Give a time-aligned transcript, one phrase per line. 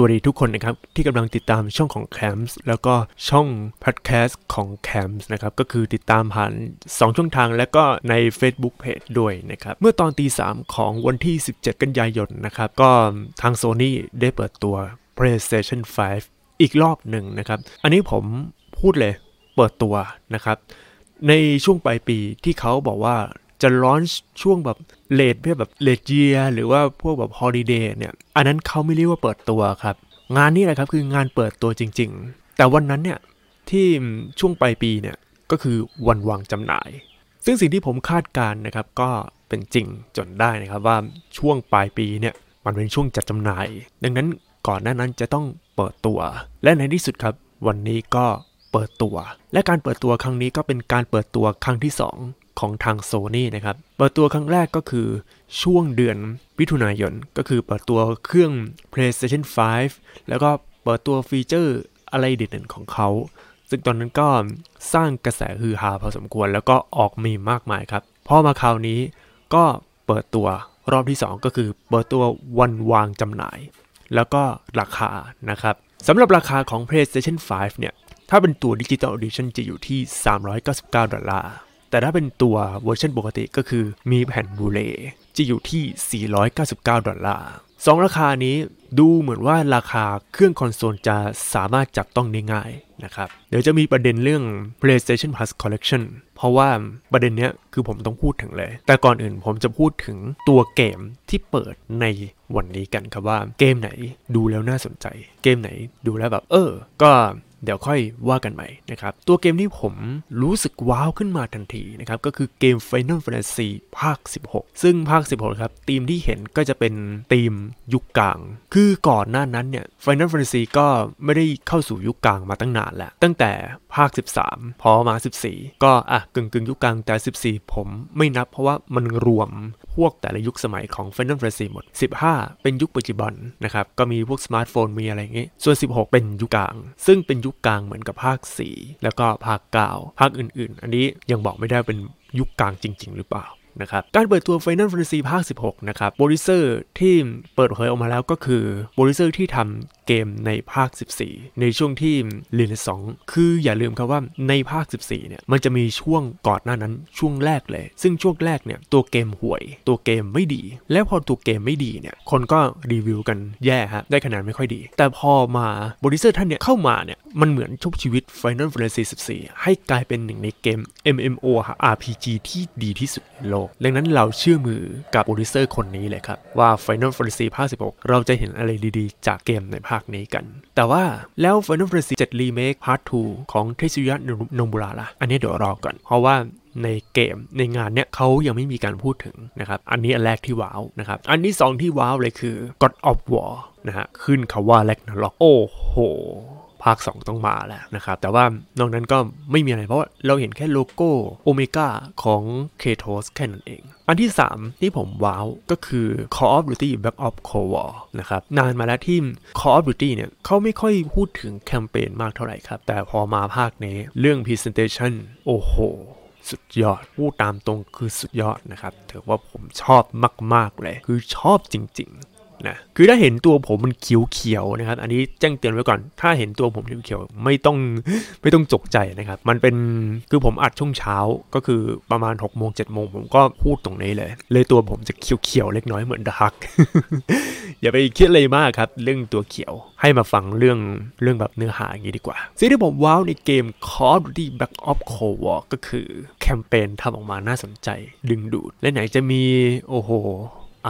[0.00, 2.94] วัสดีทุกคนนะครับ ที่กำลังติดตามช่องของ Camps แล้วก็
[3.28, 3.46] ช่อง
[3.84, 10.40] Podcast ของ Camps นะครับ ก็คือติดตามผ่าน 2 ช่องทางและก็ใน Facebook Page ด้วยนะครับ เมื่อตอนตีส
[10.74, 12.90] ของวันที่ 17 กันยายนนะครับ ก็
[13.42, 13.90] ทาง Sony
[14.20, 14.76] ได้เปิดตัว
[15.16, 15.80] PlayStation
[16.20, 18.24] 5 อีกรอบหนึ่งนะครับ อันนี้ผม
[18.78, 19.14] พูดเลย
[19.56, 19.94] เปิดตัว
[20.34, 20.56] นะครับ
[21.28, 21.32] ใน
[21.64, 23.16] ช่วงปลายปีที่เขาบอกว่า
[23.62, 24.78] จะลอนช์ช่วงแบบ
[25.14, 29.96] เลดเพื่อแบบเลดเยียหรือว่าพวกแบบฮอลิเดย์เนี่ย อันนั้นเขาไม่เรียกว่าเปิดตัวครับ
[30.36, 33.18] งานนี้แหละครับคืองานเปิดตัวจริง ๆ แต่วันนั้นเนี่ย
[33.70, 33.86] ที่
[34.40, 35.16] ช่วงปลายปีเนี่ย
[35.50, 35.76] ก็คือ
[36.06, 36.88] วันวางจำหน่าย
[37.44, 39.10] ซึ่งสิ่งที่ผมคาดการณ์นะครับก็
[39.48, 39.86] เป็นจริง
[40.16, 40.96] จนได้นะครับว่า
[41.38, 42.34] ช่วงปลายปีเนี่ย
[42.64, 43.66] มันเป็นช่วงจัดจำหน่าย
[44.02, 44.28] ดังนั้น
[44.68, 46.18] ก่อนหน้านั้นจะต้องเปิดตัว
[46.62, 47.34] และในที่สุดครับ
[47.66, 48.26] วันนี้ก็
[48.72, 49.16] เปิดตัว
[49.52, 55.08] และการเปิดตัวครั้งนี้ก็เป็นการเปิดตัวครั้งที่ 2 ของทางโซนี่นะครับ เปิดตัวครั้งแรกก็คือ
[55.62, 56.16] ช่วงเดือน
[56.58, 58.52] มิถุนายน ก็คือเปิดตัวเครื่อง
[58.92, 59.42] PlayStation
[59.86, 60.50] 5 แล้วก็
[60.84, 61.78] เปิดตัวฟีเจอร์
[62.12, 63.08] อะไรเด่นๆของเขา
[63.70, 64.28] ซึ่งตอนนั้นก็
[64.94, 69.00] สร้างกระแสฮือฮาพอสมควร แล้วก็ออกมีมากมายครับ พอมาคราวนี้
[69.54, 69.64] ก็
[70.06, 70.48] เปิดตัว
[70.92, 72.22] รอบที่ 2 ก็คือเปิดตัว
[72.58, 73.58] วันวางจำหน่าย
[74.14, 74.42] แล้วก็
[74.80, 75.10] ราคา
[75.50, 75.74] นะครับ
[76.06, 77.94] สำหรับราคาของ PlayStation 5 เนี่ย
[78.30, 80.00] ถ้าเป็นตัว Digital Edition จะอยู่ที่
[80.56, 81.52] 399 ดอลลาร์
[81.90, 84.78] แต่ถ้าเป็นตัวเวอร์ชันปกติก็คือมีแผ่น Blu-ray
[85.36, 87.50] จะอยู่ที่ 499 ดอลลาร์
[87.86, 88.56] สองราคานี้
[88.98, 91.16] ดูเหมือนว่าราคาเครื่องคอนโซลจะ
[91.54, 92.70] สามารถจับต้องได้ง่าย
[93.04, 94.44] นะครับ เดี๋ยวจะมีประเด็นเรื่อง
[94.80, 96.02] PlayStation Plus Collection
[96.36, 96.68] เพราะว่า
[97.12, 102.06] ประเด็นเนี้ยคือผมต้องพูดถึงเลย แต่ก่อนอื่นผมจะพูดถึงตัวเกมที่เปิดใน
[102.56, 103.90] วันนี้กันครับว่าเกมไหน
[104.34, 105.06] ดูแล้วน่าสนใจ
[105.42, 105.70] เกมไหน
[106.06, 106.70] ดูแล้วแบบเออ
[107.02, 107.12] ก็
[107.64, 109.94] เดี๋ยวค่อยว่ากันใหม่นะครับ ตัวเกมที่ผม
[110.42, 114.18] รู้สึกว้าวขึ้นมาทันทีนะครับ ก็คือเกม Final Fantasy ภาค
[114.50, 116.94] 16 ซึ่งภาค 16 ครับธีมที่เห็นก็จะเป็น
[117.32, 117.52] ธีม
[117.92, 118.38] ยุคกลาง
[118.74, 120.86] คือก่อนหน้านั้นเนี่ย Final Fantasy ก็
[121.24, 123.52] ไม่ได้เข้าสู่ยุคกลางมาตั้งนานแล้ว ตั้งแต่
[123.94, 124.10] ภาค
[124.44, 125.14] 13 พอมา
[125.48, 129.50] 14 ก็อะกึ่งกึ่งยุคกลางแต่ 14 ผมไม่นับเพราะว่ามันรวม
[129.94, 131.84] พวกแต่ละยุคสมัยของ Final Fantasy หมด
[132.24, 133.32] 15 เป็นยุคปัจจุบัน
[133.64, 136.74] นะครับ ก็มีพวกสมาร์ทโฟนมีอะไรอย่างงี้ ส่วน 16 เป็นยุคกลาง
[137.06, 138.38] ซึ่งเป็นยุคุคกลางเหมือนกับภาค
[138.70, 139.60] 4 แล้วก็ภาค
[139.90, 141.98] 9ภาคอื่นๆ อันนี้ยังบอกไม่ได้เป็น
[142.38, 143.46] ยุคกลางจริง ๆ หรือเปล่า
[143.82, 147.14] นะครับการเปิดตัว Final Fantasy ภาค 16 นะครับโปรดิวเซอร์ที่
[147.56, 148.64] เปิดเผยออกมาแล้วก็คือ
[148.94, 150.90] โปรดิวเซอร์ที่ทำเกมในภาค
[151.24, 152.14] 14 ในช่วงที่
[152.58, 162.58] ลินสองคืออย่าลืมครับว่าในภาค 14 เนี่ย มันจะมีช่วงก่อนหน้านั้นช่วงแรกเลย ซึ่งช่วงแรกเนี่ย ตัวเกมห่วย ตัวเกมไม่ดี แล้วพอตัวเกมไม่ดีเนี่ย คนก็
[162.92, 165.68] รีวิวกันแย่ฮะ ได้คะแนนไม่ค่อยดี แต่พอมา
[166.00, 169.02] โปรดิวเซอร์ท่านเนี่ยเข้ามาเนี่ยมันเหมือนชุบชีวิต Final Fantasy
[169.32, 170.80] 14 ให้กลายเป็นหนึ่งในเกม
[171.16, 171.46] MMO
[171.92, 174.82] RPG ที่ดีที่สุดในโลก ดังนั้นเราเชื่อมือ
[175.14, 180.44] กับโปรดิวเซอร์คนนี้เลยครับ ว่า Final Fantasy ภาค 16 เราจะเห็นอะไรดีๆ จากเกมในภาคนี้กัน
[180.76, 181.02] แต่ว่า
[181.40, 184.16] แล้ว Final Fantasy 7 Remake Part 2 ของเทสุยะ
[184.54, 186.36] โนบุระล่ะ อันนี้เดี๋ยวรอก่อน เพราะว่า
[186.84, 193.52] ในเกมในงานเนี้ยเขายังไม่มีการพูดถึงนะครับ อันนี้อันแรกที่ว้าวนะครับ อันที่สองที่ว้าวเลยคือ God of War
[193.88, 195.94] นะฮะขึ้นคาว่า Ragnarok โอ้โห
[196.84, 198.44] ภาค 2 ต้องมาแล้วนะครับ แต่ว่า
[198.78, 199.18] นอกนั้นก็
[199.50, 201.10] ไม่มีอะไรเพราะเราเห็นแค่โลโก้
[201.44, 201.88] โอเมก้า
[202.24, 202.42] ของ
[202.78, 206.06] เคโทสแค่นั้นเอง อันที่ 3 ที่ผมว้าวก็คือ
[206.36, 209.18] Call of Duty Black Ops Cold War นะครับ นานมาแล้วที่
[209.58, 215.12] Call of Duty เนี่ยเขาไม่ค่อยพูดถึงแคมเปญมากเท่าไหร่ครับ แต่พอมาภาคนี้เรื่อง Presentation
[215.46, 215.74] โอ้โห
[216.50, 220.02] สุดยอดพูดตามตรงคือสุดยอดนะครับถือว่าผมชอบ
[220.54, 227.76] มาก ๆ เลย คือชอบจริง ๆ นะคือถ้าเห็นตัวผมมันเขียวๆนะครับ อันนี้แจ้งเตือนไว้ก่อน ถ้าเห็นตัวผมเขียวๆไม่ต้อง
[228.42, 229.76] ไม่ต้องจกใจนะครับ มันเป็น
[230.30, 231.16] คือผมอัดช่วงเช้า
[231.54, 231.80] ก็คือ
[232.10, 236.52] ประมาณ6กโมงเจ็ดโมงผมก็พูดตรงนี้เลย เลยตัวผมจะเขียวๆเล็กน้อยเหมือนดาร์ก
[237.80, 240.78] อย่าไปคิดเลยมากครับเรื่องตัวเขียวให้มาฟังเรื่อง
[241.22, 246.08] เรื่องแบบเนื้อหาอย่างนี้ดีกว่าสิ่งที่ผมว้าวในเกม Call of Duty Black Ops Cold War ก็คือ
[246.40, 247.88] แคมเปญทำออกมาน่าสนใจ
[248.30, 249.42] ดึงดูดและไหนจะมี
[249.88, 250.10] โอ้โห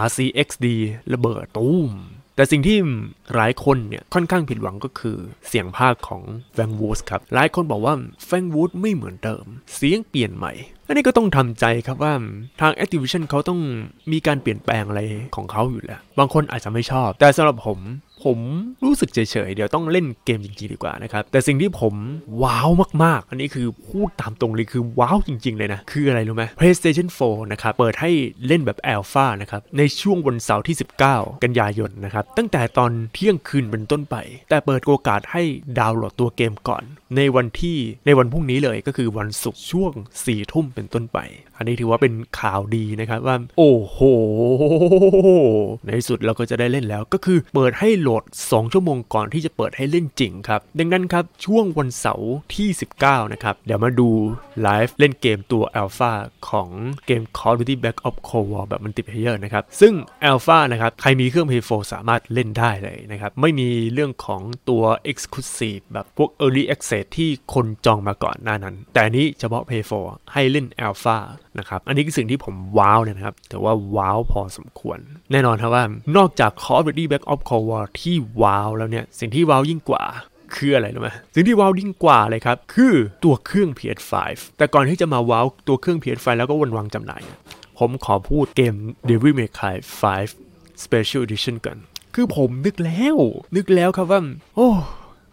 [0.06, 0.66] RCXD
[1.12, 1.92] ระเบิดตูม
[2.36, 2.78] แต่สิ่งที่
[3.34, 5.16] หลายคนเนี่ยค่อนข้างผิดหวังก็คือ
[5.48, 6.22] เสียงภาคของ
[6.54, 7.94] แฟงวูดครับ หลายคนบอกว่า
[8.26, 10.52] แฟงวูดไม่เหมือนเดิม เสียงเปลี่ยนใหม่
[10.86, 12.14] อันนี้ก็ต้องทำใจครับว่า
[12.60, 13.60] ทาง Activision เขาต้อง
[14.12, 15.02] มีการเปลี่ยนแปลงอะไร
[15.36, 17.78] ของเขาอยู่แล้ว บางคนอาจจะไม่ชอบ แต่สำหรับผม
[18.24, 18.38] ผม
[18.84, 19.18] รู้สึกเฉ
[19.48, 21.94] ยๆ เดี๋ยวต้องเล่นเกมจริงๆ ดีกว่านะครับ แต่สิ่งที่ผม
[22.42, 22.68] ว้าว
[23.04, 28.10] มากๆ อันนี้คือพูดตามตรงเลยคือว้าวจริง ๆ เลยนะ คืออะไรรู้ไหม PlayStation 4 นะครับ เปิดให้
[28.46, 30.76] เล่นแบบแอลฟานะครับ ในช่วงวันเสาร์ที่
[31.10, 34.16] 19 กันยายนนะครับ ตั้งแต่ตอนเที่ยงคืนเป็นต้นไป
[34.48, 35.42] แต่เปิดโอกาสให้
[35.78, 36.82] ดาวน์โหลดตัวเกมก่อน
[37.16, 41.18] ในวันที่ในวันพรุ่งนี้เลยก็คือวันศุกร์ช่วง4ทุ่มเป็นต้นไป
[41.56, 43.98] อันนี้ถือว่าเป็นข่าวดีนะครับว่า โอ้โห
[45.86, 52.68] ในสุดเราก็จะได้เล่นแล้ว ก็คือเปิดให้โหลด 2 ชั่วโมงก่อนที่จะเปิดให้เล่นจริงครับ ดังนั้นครับ ช่วงวันเสาร์ที่
[53.02, 54.08] 19 นะครับ เดี๋ยวมาดู
[54.62, 56.12] ไลฟ์เล่นเกมตัว Alpha
[56.50, 56.68] ของ
[57.06, 59.92] เกม Call of Duty Black Ops Cold War แบบ multiplayer นะครับ ซึ่ง
[60.30, 71.18] Alpha นะครับ ใครมีเครื่อง PS4 สามารถเล่นได้เลยนะครับ ไม่มีเรื่องของตัว Exclusive แบบพวก Early Access ที่คนจองมาก่อนหน้านั้น แต่อันนี้เฉพาะ PS4 ให้เล่น Alpha
[71.58, 74.98] นะครับ อันนี้คือสิ่งที่ผมว้าวนะครับ แต่ว่าว้าวพอสมควร
[75.32, 75.84] แน่นอนครับว่า
[76.16, 80.04] นอกจาก Call of Duty Black Ops Cold War ที่ว้าวแล้วเนี่ย สิ่งที่ว้าวยิ่งกว่า
[80.54, 84.12] คืออะไรรู้ไหมสิ่งที่ว้าวยิ่งกว่าเลยครับ คือตัวเครื่อง PS5
[84.58, 87.22] แต่ก่อนที่จะมาว้าวตัวเครื่อง PS5 แล้วก็วันวางจำหน่าย
[87.78, 88.74] ผมขอพูดเกม
[89.08, 89.74] Devil May Cry
[90.30, 91.76] 5 Special Edition กัน
[92.14, 93.16] คือผมนึกแล้ว
[93.56, 94.20] นึกแล้วครับว่า
[94.56, 94.68] โอ้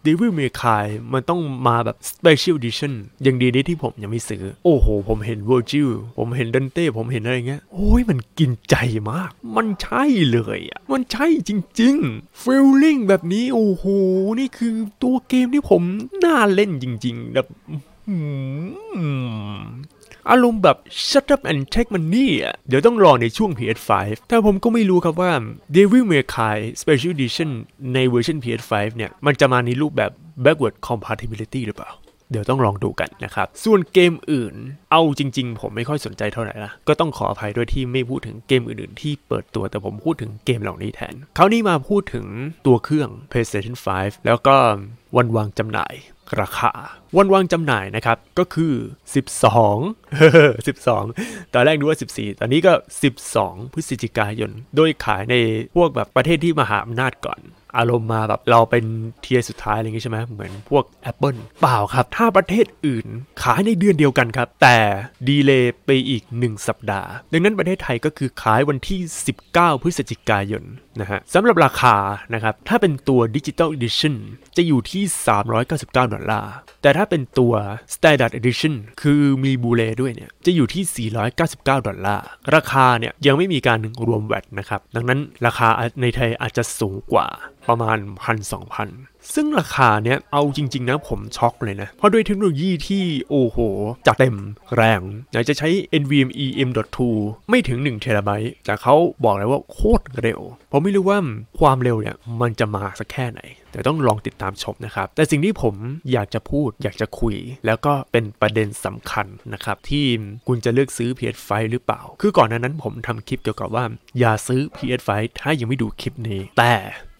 [0.06, 2.92] Devil May Cry มันต้องมาแบบ Special Edition
[3.26, 5.88] ยังดีนี้ที่ผมยังไม่ซื้อ โอ้โห ผมเห็น Virgil
[6.18, 8.76] ผมเห็นดันเต้ผมเห็นอะไรเงี้ย โอ้ยมันกินใจ
[9.10, 11.50] มาก มันใช่เลยอะ มันใช่จ
[11.80, 13.84] ริงๆ Feeling แบบนี้ โอ้โห
[14.38, 15.82] นี่คือตัวเกมที่ผม
[16.24, 17.46] น่าเล่นจริงๆแบบ
[20.30, 20.76] อารมณ์แบบ
[21.08, 23.90] shut up and take money อะเดี๋ยวต้องรอในช่วง PS5
[24.28, 25.32] แต่ผมก็ไม่รู้ครับว่า
[25.76, 27.50] Devil May Cry Special Edition
[27.94, 30.10] ในเวอร์ชัน PS5 เนี่ย มันจะมาในรูปแบบ
[30.44, 31.90] backward compatibility หรือเปล่า
[32.30, 34.54] เดี๋ยวต้องลองดูกันนะครับ ส่วนเกมอื่น
[34.90, 42.26] เอาจริง ๆ ผมไม่ค่อยสนใจเท่าไหร่ละก็ต้องขออภัยด้วยที่ไม่พูดถึงเกมอื่นๆ ที่เปิดตัวแต่ผมพูดถึงเกมเหล่านี้แทนคราวนี้มาพูดถึง
[42.66, 44.56] ตัวเครื่อง PlayStation 5 แล้วก็
[45.16, 45.94] วันวางจำหน่าย
[46.40, 46.72] ราคา
[47.16, 48.74] วันวางจำหน่ายนะครับ ก็คือ
[49.54, 52.72] 12 12 ตอนแรกนึกว่า 14 ตอนนี้ก็
[53.24, 55.34] 12 พฤศจิกายน โดยขายใน
[55.76, 57.40] พวกแบบประเทศที่มหาอำนาจก่อน
[57.78, 58.84] อารมณ์มาแบบเราเป็น
[59.22, 63.06] เทียสุดท้ายอะไรอย่างงี้ใช่ไหมเหมือนพวก Apple เปล่าครับ ถ้าประเทศอื่น
[63.42, 64.78] ขายในเดือนเดียวกันครับ แต่
[65.28, 69.00] ดีเลย์ไปอีก 1 สัปดาห์ ดังนั้นประเทศไทยก็คือขายวันที่
[69.42, 70.64] 19 พฤศจิกายน
[71.00, 71.96] นะฮะสำหรับราคา
[72.34, 74.14] นะครับ ถ้าเป็นตัว Digital Edition
[74.56, 75.02] จะอยู่ที่
[75.54, 76.52] 399 ดอลลาร์
[76.82, 77.54] แต่ถ้าเป็นตัว
[77.94, 85.68] Standard Edition คือมี Blu-ray ด้วยเนี่ย จะอยู่ที่ 499 ดอลลาร์ ราคาเนี่ยยังไม่มีการรวม VAT นะครับ ดังนั้นราคา
[86.02, 87.26] ในไทยอาจจะสูงกว่า
[87.68, 87.96] ประมาณ
[88.26, 93.58] 1,000-2,000ซึ่งราคาเนี้ยเอาจริง ๆ นะผมช็อกเลยนะ เพราะด้วยเทคโนโลยีที่โอ้โห
[94.06, 94.36] จัดเต็ม
[94.76, 95.00] แรง
[95.32, 95.68] อยากจะใช้
[96.02, 96.98] NVMe M.2
[97.50, 100.40] ไม่ถึง1เทราไบต์แต่เขาบอกเลยว่าโคตรเร็ว
[100.70, 101.18] ผมไม่รู้ว่า
[101.58, 103.40] ความเร็วเนี่ยมันจะมาสักแค่ไหน
[103.72, 105.74] แต่ต้องลองติดตามชมนะครับ แต่สิ่งที่ผม
[106.12, 107.36] อยากจะพูดอยากจะคุย
[107.66, 110.04] แล้วก็เป็นประเด็นสำคัญนะครับ ที่
[110.48, 113.84] คุณจะเลือกซื้อ PS5 หรือเปล่า คือก่อนหน้านั้นผมทำคลิปเกี่ยวกับว่า
[114.18, 115.10] อย่าซื้อ PS5
[115.40, 116.74] ถ้ายังไม่ดูคลิปนี้ แต่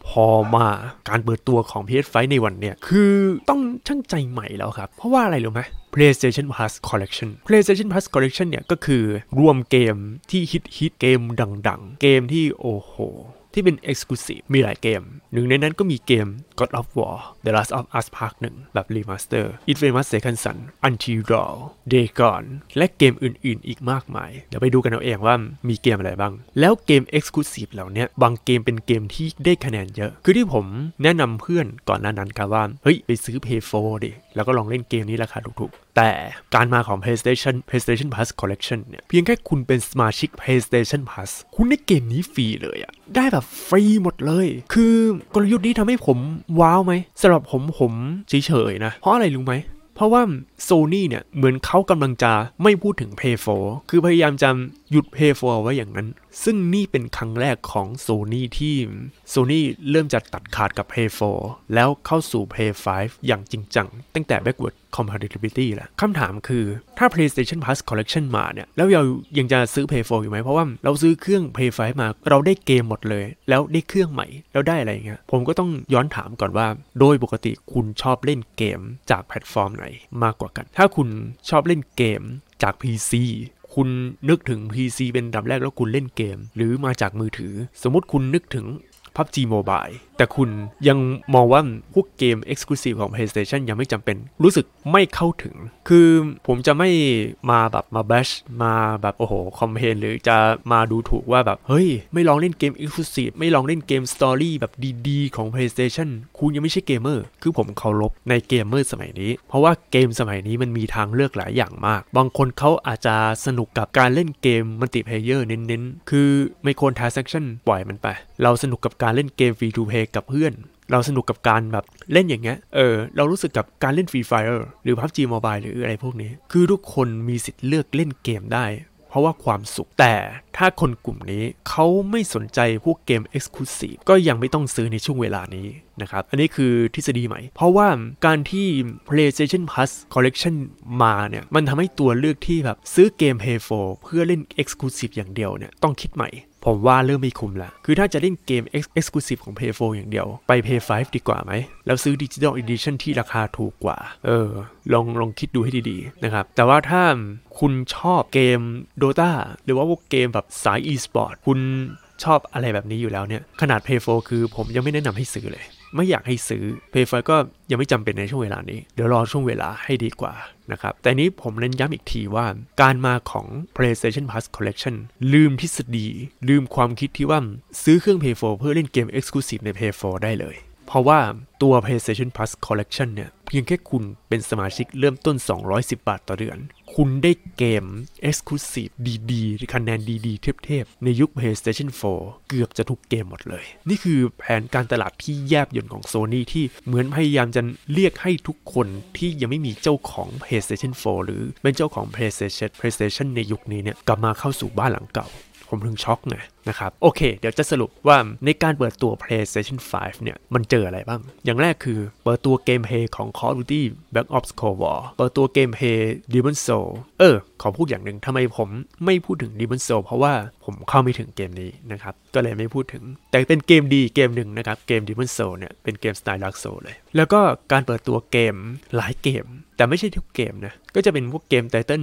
[0.08, 0.26] พอ
[0.56, 0.68] มา
[1.08, 3.12] การเปิดตัวของ PS5 ในวันเนี่ย คือ
[3.50, 5.60] ต้องช่างใจใหม่แล้วครับ เพราะว่าอะไรรู้ไหม
[5.94, 9.04] PlayStation Plus Collection PlayStation Plus Collection เนี่ยก็คือ
[9.38, 9.96] รวมเกม
[10.30, 11.20] ที่ฮิตฮิตเกม
[11.68, 12.94] ดัง ๆ เกมที่โอ้โห
[13.58, 16.26] ที่เป็น Exclusive มีหลายเกม หนึ่งในนั้นก็มีเกม
[16.58, 21.20] God of War The Last of Us Part 1 แบบ Remaster Infamous Second Son Until
[21.30, 21.56] Dawn
[21.92, 22.44] Dagon
[22.76, 25.34] และเกมอื่นๆ อีกมากมาย เดี๋ยวไปดูกันเอาเองว่า
[25.68, 30.66] มีเกมอะไรบ้าง แล้วเกม Exclusive เหล่านี้บางเกมเป็นเกมที่ได้คะแนนเยอะ คือที่ผม
[31.02, 36.10] แนะนำเพื่อนก่อนหน้านั้นครับว่า เฮ้ย ไปซื้อ Pay 4ดิ แล้วก็ลองเล่นเกมนี้ราคาถูกๆ แต่
[36.54, 44.94] การมาของ PlayStation PlayStation Plus Collection เนี่ย เพียงแค่คุณเป็นสมาชิก PlayStation Plus คุณได้เกมนี้ฟรีเลยอะได้แบบฟรีหมดเลย คือ
[45.34, 46.18] กลยุทธ์นี้ทำให้ผม
[46.60, 47.92] ว้าวไหมสำหรับผมผม
[48.28, 49.54] เฉยๆนะ เพราะอะไรรู้ไหม
[49.96, 50.22] เพราะว่า
[50.62, 52.32] โซนี่เนี่ยเหมือนเขากำลังจะ
[52.62, 54.50] ไม่พูดถึง Play 4คือพยายามจะ
[54.90, 56.08] หยุด Play 4ไว้อย่างนั้น
[56.44, 58.74] ซึ่งนี่เป็นครั้งแรกของโซนี่ที่
[59.30, 61.08] โซนี่เริ่มจะตัดขาดกับ Play
[61.40, 66.64] 4แล้วเข้าสู่ Play 5อย่างจริงจัง ตั้งแต่ backward compatibility แหละคำถามคือ
[66.98, 69.04] ถ้า PlayStation Plus Collection มาเนี่ย แล้วเรา
[69.38, 76.66] ยังจะซื้อ Play 4อยู่ไหมเพราะว่าเราซื้อเครื่อง Play 5มาเราได้เกมหมดเลย แล้วได้เครื่องใหม่แล้วได้อะไรเงี้ยผมก็ต้องย้อนถามก่อนว่า
[77.00, 79.86] โดยปกติคุณชอบเล่นเกมจากแพลตฟอร์มไหน
[80.22, 81.08] มากกว่ากัน ถ้าคุณ
[81.48, 82.22] ชอบเล่นเกม
[82.62, 83.12] จาก PC
[83.74, 83.88] คุณ
[84.28, 88.66] นึกถึง PC เป็นอันดับแรกแล้วคุณเล่นเกม หรือมาจากมือถือ สมมติคุณนึกถึง
[89.16, 90.50] PUBG Mobile แต่คุณ
[90.88, 90.98] ยัง
[91.34, 91.60] มองว่า
[91.94, 95.56] พวกเกม Exclusive ของ PlayStation ยังไม่จำเป็น รู้สึกไม่เข้าถึง
[95.88, 96.08] คือ
[96.46, 96.90] ผมจะไม่
[97.50, 98.28] มาแบบมา bash
[98.62, 100.36] มาแบบโอ้โห complain หรือจะ
[100.72, 104.72] มาดูถูกว่าแบบ เฮ้ย ไม่ลองเล่นเกม Exclusive ไม่ลองเล่นเกม Story แบบ
[105.08, 106.08] ดีๆ ของ PlayStation
[106.38, 116.28] คุณยังไม่ใช่เกมเมอร์ คือผมเคารพในเกมเมอร์สมัยนี้ เพราะว่าเกมสมัยนี้มันมีทางเลือกหลายอย่างมาก บางคนเขาอาจจะสนุกกับการเล่นเกม multiplayer เน้นๆ คือ
[116.62, 118.06] ไม่โคนทาร์เซชันปล่อยมันไป
[118.42, 120.52] เราสนุกกับการเล่นเกม free-to-play กับเพื่อน
[120.92, 128.66] เราสนุกกับการแบบเล่นอย่างเงี้ย เออ เรารู้สึกกับการเล่น Free Fire หรือ PUBG Mobile หรืออะไรพวกนี้ คือทุกคนมีสิทธิ์เลือกเล่นเกมได้
[129.08, 130.14] เพราะว่าความสุข แต่
[130.56, 135.66] ถ้าคนกลุ่มนี้เขาไม่สนใจพวกเกม Exclusive ก็ยังไม่ต้องซื้อในช่วงเวลานี้
[136.02, 137.88] นะครับ อันนี้คือทฤษฎีใหม่ เพราะว่า
[138.26, 138.66] การที่
[139.08, 140.54] PlayStation Plus Collection
[141.02, 146.30] มาเนี่ย มันทำให้ตัวเลือกที่แบบซื้อเกม p a y 4เพื่อเล่น Exclusive อย่างเดียวเนี่ย ต้องคิดใหม่
[146.66, 148.62] ผมว่าเริ่มไม่คุ้มละคือถ้าจะเล่นเกม
[148.98, 151.52] Exclusive ของ Play 4อย่างเดียว ไป Play 5ดีกว่าไหม
[151.86, 154.48] แล้วซื้อ Digital Edition ที่ราคาถูกกว่า เออ
[154.92, 157.02] ลองลองคิดดูให้ดีๆ นะครับ แต่ว่าถ้า
[157.58, 158.60] คุณชอบเกม
[159.02, 159.30] Dota
[159.64, 161.58] หรือว่าพวกเกมแบบสาย e-sport คุณ
[162.24, 165.64] ชอบอะไรแบบนี้อยู่แล้วเนี่ย ขนาด Play 4คือผมยังไม่แนะนำให้ซื้อเลย
[165.96, 167.36] ไม่อยากให้ซื้อ Play 5ก็
[167.70, 170.34] ยังไม่จำเป็นในช่วงเวลานี้ เดี๋ยวรอช่วงเวลาให้ดีกว่า
[170.72, 172.46] นะครับ แต่นี้ผมเน้นย้ำอีกทีว่า
[172.82, 174.94] การมาของ PlayStation Plus Collection
[175.32, 176.08] ลืมทฤษฎี
[176.48, 177.40] ลืมความคิดที่ว่า
[177.82, 180.56] ซื้อเครื่อง Pay 4เพื่อเล่นเกม Exclusive ใน Pay 4ได้เลย
[180.86, 181.20] เพราะว่า
[181.62, 185.36] ตัว PlayStation Plus Collection เนี่ย เพียงแค่คุณเป็นสมาชิกเริ่มต้น
[185.72, 186.58] 210 บาทต่อเดือน
[186.94, 187.84] คุณได้เกม
[188.28, 188.92] Exclusive
[189.32, 191.88] ดีๆคะแนนดีๆ เทพๆ ในยุค PlayStation
[192.18, 197.62] 4 เกือบจะทุกเกมหมดเลย นี่คือแผนการตลาดที่แยบยนต์ของ Sony ที่เหมือนพยายามจะ
[197.92, 205.28] เรียกให้ทุกคนที่ยังไม่มีเจ้าของ PlayStation 4 หรือเป็นเจ้าของ PlayStation PlayStation ในยุคนี้เนี่ยกลับมาเข้าสู่บ้านหลังเก่า
[205.68, 206.36] ผมถึงช็อกไง
[206.68, 213.82] นะครับ โอเค เดี๋ยวจะสรุปว่าในการเปิดตัว PlayStation 5 เนี่ย มันเจออะไรบ้าง อย่างแรกคือเปิดตัวเกมเพย์ของ Call of Duty
[214.12, 218.68] Black Ops Cold War เปิดตัวเกมเพย์ Demon Soul เออ ขอพูดอย่างหนึ่งทำไมผม
[219.04, 220.32] ไม่พูดถึง Demon Soul เพราะว่า
[220.64, 227.40] ผมเข้าไม่ถึงเกมนี้นะครับ ก็เลยไม่พูดถึง แต่เป็นเกมดีเกมหนึ่งนะครับ เกม Demon Soul เนี่ย เป็นเกมสไตล์ Dark Soul เลย แล้วก็
[227.72, 228.54] การเปิดตัวเกม
[228.96, 229.46] หลายเกม
[229.76, 232.02] แต่ไม่ใช่ทุกเกมนะ ก็จะเป็นพวกเกม title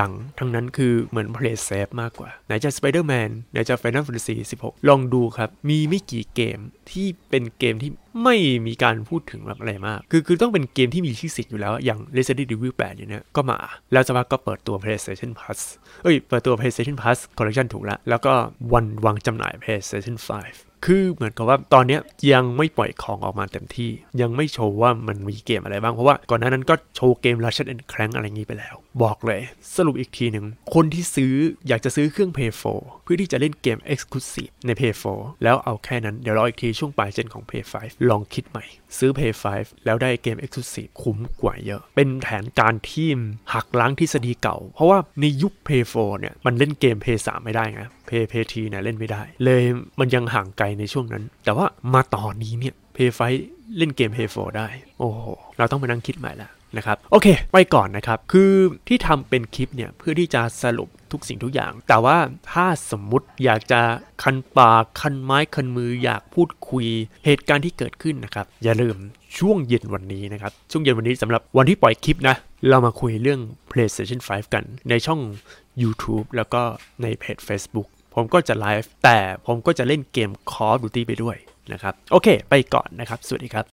[0.00, 6.58] ดังๆ ทั้งนั้นคือเหมือน play safe มากกว่า ไหนจะ Spider-Man ไหนจะ Final Fantasy 16 ลองดูครับ มีไม่กี่เกม
[6.90, 7.90] ที่เป็นเกมที่
[8.24, 13.58] ไม่มีการพูดถึงแบบอะไรมาก คือคือต้องเป็นเกมที่มีชื่อเสียงอยู่แล้ว อย่าง Resident Evil 8อย่างเนี้ยก็มา
[13.92, 15.60] แล้วสักพักก็เปิดตัว PlayStation Plus
[16.02, 18.32] เอ้ย เปิดตัว PlayStation Plus Collection ถูกแล้ว แล้วก็
[18.72, 21.98] วันวางจำหน่าย PlayStation 5คือเหมือนกับว่าตอนนี้
[22.32, 23.90] ยังไม่ปล่อยของออกมาเต็มที่
[24.20, 29.40] ยังไม่โชว์ว่ามันมีเกมอะไรบ้าง เพราะว่าก่อนหน้านั้นก็โชว์เกม Ratchet and Clank อะไรงี้ไปแล้ว บอกเลย
[29.76, 31.34] สรุปอีกทีหนึ่ง คนที่ซื้อ
[31.68, 38.64] อยากจะซื้อเครื่อง Play 4เพื่อที่จะเล่นเกม Exclusive ใน Play 4แล้วเอาแค่นั้น เดี๋ยวรออีกทีช่วงปลายเจนของ Play 5ลองคิดใหม่
[38.98, 43.08] ซื้อ Play 5 แล้วได้เกม Exclusive คุ้มกว่าเยอะ เป็นแผนการที่
[43.54, 49.62] หักล้างทฤษฎีเก่า เพราะว่าในยุค Play 4เนี่ย มันเล่นเกม Play 3 ไม่ได้ไงเพย์เพย์ทีเนี่ยเล่นไม่ได้ เลย
[50.00, 53.10] มันยังห่างไกลในช่วงนั้น แต่ว่ามาตอนนี้เนี่ย Play
[53.42, 54.68] 5เล่นเกม Play 4ได้
[54.98, 55.24] โอ้โห
[55.58, 58.52] เราต้องมานั่งคิดใหม่ละ นะครับโอเค ไปก่อนนะครับ คือ
[58.88, 62.16] ที่ทำเป็นคลิปเนี่ยเพื่อที่จะสรุปทุกสิ่งทุกอย่าง แต่ว่า
[62.50, 63.80] ถ้าสมมุติอยากจะ
[64.22, 66.86] คันปากคันไม้คันมืออยากพูดคุย
[67.24, 68.96] เหตุการณ์ที่เกิดขึ้นนะครับ อย่าลืม
[69.38, 72.36] ช่วงเย็นวันนี้นะครับ ช่วงเย็นวันนี้สำหรับวันที่ปล่อยคลิปนะ
[72.68, 75.20] เรามาคุยเรื่อง PlayStation 5 กันในช่อง
[75.82, 76.62] YouTube แล้วก็
[77.02, 81.36] ในเพจ Facebook ผมก็จะไลฟ์แต่ผมก็จะเล่นเกม Call of Duty ไปด้วย
[81.72, 83.66] นะครับ โอเค ไปก่อนนะครับ สวัสดีครับ